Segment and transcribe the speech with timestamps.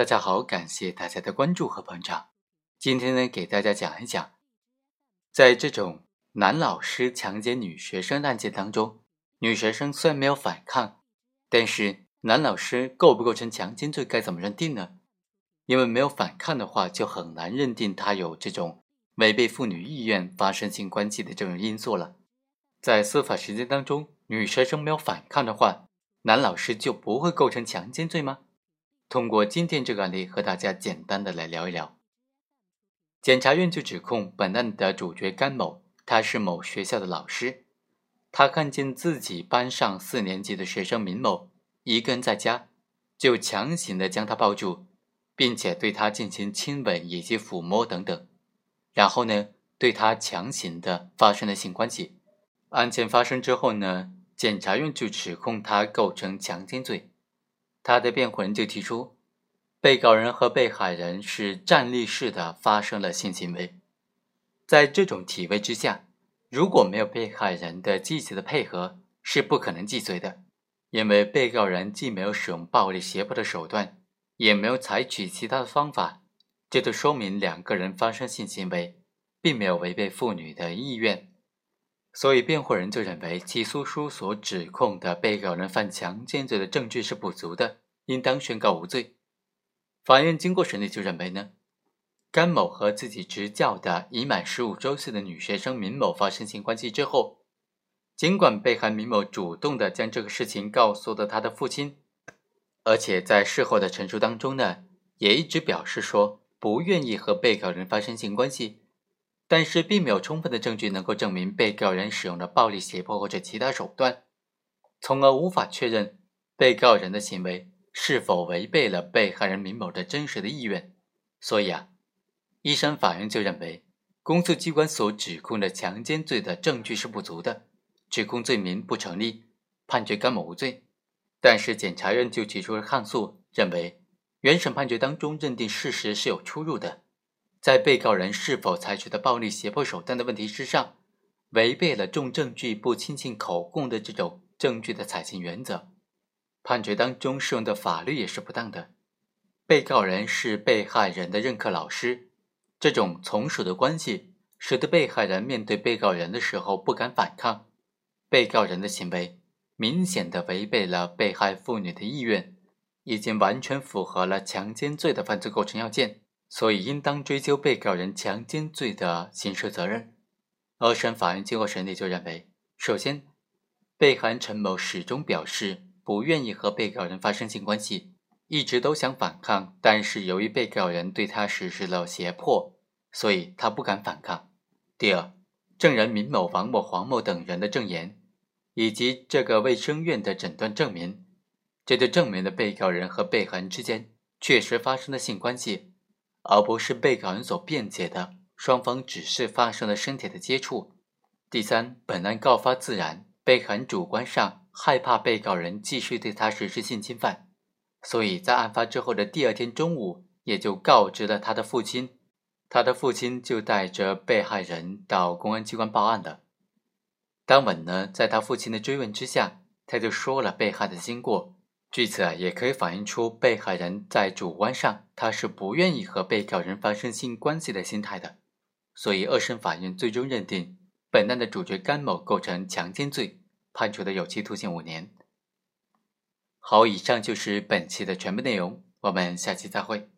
[0.00, 2.28] 大家好，感谢大家的关注和捧场。
[2.78, 4.30] 今天呢，给大家讲一讲，
[5.30, 9.02] 在这种男老师强奸女学生案件当中，
[9.40, 11.02] 女学生虽然没有反抗，
[11.50, 14.92] 但是男老师构不构成强奸罪，该怎么认定呢？
[15.66, 18.82] 因为没有反抗的话，就很难认定他有这种
[19.16, 22.16] 违背妇女意愿发生性关系的这种因素了。
[22.80, 25.84] 在司法实践当中，女学生没有反抗的话，
[26.22, 28.38] 男老师就不会构成强奸罪吗？
[29.10, 31.96] 通过今天这个案例，和大家简单的来聊一聊。
[33.20, 37.64] 检察院就指控本案的主角甘某，他是某学校的老师，
[38.30, 41.50] 他看见自己班上四年级的学生明某
[41.82, 42.68] 一个人在家，
[43.18, 44.86] 就强行的将他抱住，
[45.34, 48.28] 并且对他进行亲吻以及抚摸等等，
[48.92, 52.16] 然后呢，对他强行的发生了性关系。
[52.68, 57.09] 案件发生之后呢，检察院就指控他构成强奸罪。
[57.90, 59.16] 他的辩护人就提出，
[59.80, 63.80] 被告人和被害人是站立式的发生了性行为，
[64.64, 66.04] 在这种体位之下，
[66.48, 70.40] 如果没有被害人的积极的配合，是不可能既遂的，
[70.90, 74.00] 因为被告人既没有使用暴力胁迫的手段，
[74.36, 76.22] 也没有采取其他的方法，
[76.70, 79.00] 这就说明两个人发生性行为，
[79.42, 81.29] 并没有违背妇女的意愿。
[82.12, 89.14] 所以，辩护人就认为起诉书所指控的被告人犯强奸罪的证据是不足的，应当宣告无罪。
[90.04, 91.50] 法院经过审理就认为呢，
[92.32, 97.38] 甘某和自己执教的已满十五周岁的女学生闵某发生性关系之后，
[98.16, 101.98] 尽管被害闵某主动的将这个事情告诉了他的父亲，
[102.82, 104.84] 而且在事后的陈述当中呢，
[105.18, 108.82] 也一直表示说不愿意和被告人发生性关系。
[109.50, 114.22] 但是并没有充分的证据能够证明被告人使用了暴力胁迫或者其他手段，
[115.00, 116.20] 从而无法确认
[116.56, 120.94] 被告人的行为是否违背了被害人明某的真实的意愿。
[121.40, 121.88] 所以啊，
[122.62, 123.84] 一审法院就认为
[124.22, 127.66] 公诉机关所指控的强奸罪的证据是不足的，
[128.08, 129.46] 指控罪名不成立，
[129.88, 130.84] 判决甘某无罪。
[131.40, 134.00] 但是检察院就提出了抗诉，认为
[134.42, 137.02] 原审判决当中认定事实是有出入的。
[137.60, 140.96] 在被告人是否采取的暴力胁迫手段的问题之上，
[141.50, 145.88] 违背了重证据不轻信口供的这种证据的采信原则，
[146.62, 148.90] 判决当中适用的法律也是不当的。
[149.66, 152.30] 被告人是被害人的任课老师，
[152.80, 157.66] 这种从属的关系使得被害人面对被告人的时候不敢反抗，
[158.30, 159.38] 被告人的行为
[159.76, 162.56] 明显的违背了被害妇女的意愿，
[163.04, 166.22] 已经完全符合了强奸罪的犯罪构成要件。
[166.52, 170.12] 所以，应当追究被告人强奸罪的刑事责任。
[170.78, 173.22] 二审法院经过审理就认为，首先，
[173.96, 178.14] 被害人陈某始终表示不愿意和被告人发生性关系，
[178.48, 182.76] 一直都想反抗，但是由于被告人对他实施了胁迫，
[183.12, 184.50] 所以他不敢反抗。
[184.98, 185.32] 第二，
[185.78, 188.20] 证人闵某、王某、黄某等人的证言，
[188.74, 191.24] 以及这个卫生院的诊断证明，
[191.86, 195.89] 这就证明了被告人和被害人之间确实发生了性关系。
[196.42, 200.94] 而不是被告人所辩解的，双方只是发生了身体的接触。
[201.50, 207.48] 第三，本案告发自然，被害人主观上害怕被告人继续对他实施性侵犯，
[208.02, 212.18] 所以在案发之后的第二天中午，也就告知了他的父亲，
[212.68, 216.40] 他的父亲就带着被害人到公安机关报案了。
[217.44, 221.56] 当晚呢，在他父亲的追问之下，他就说了被害的经过。
[221.90, 228.38] 据此啊，也可以反映出被害人在主观上他是不愿意和被告人发生性关系的心态的，
[228.94, 230.78] 所以二审法院最终认定
[231.10, 233.40] 本案的主角甘某构成强奸罪，
[233.72, 235.12] 判处的有期徒刑五年。
[236.60, 240.10] 好，以上就是本期的全部内容，我们下期再会。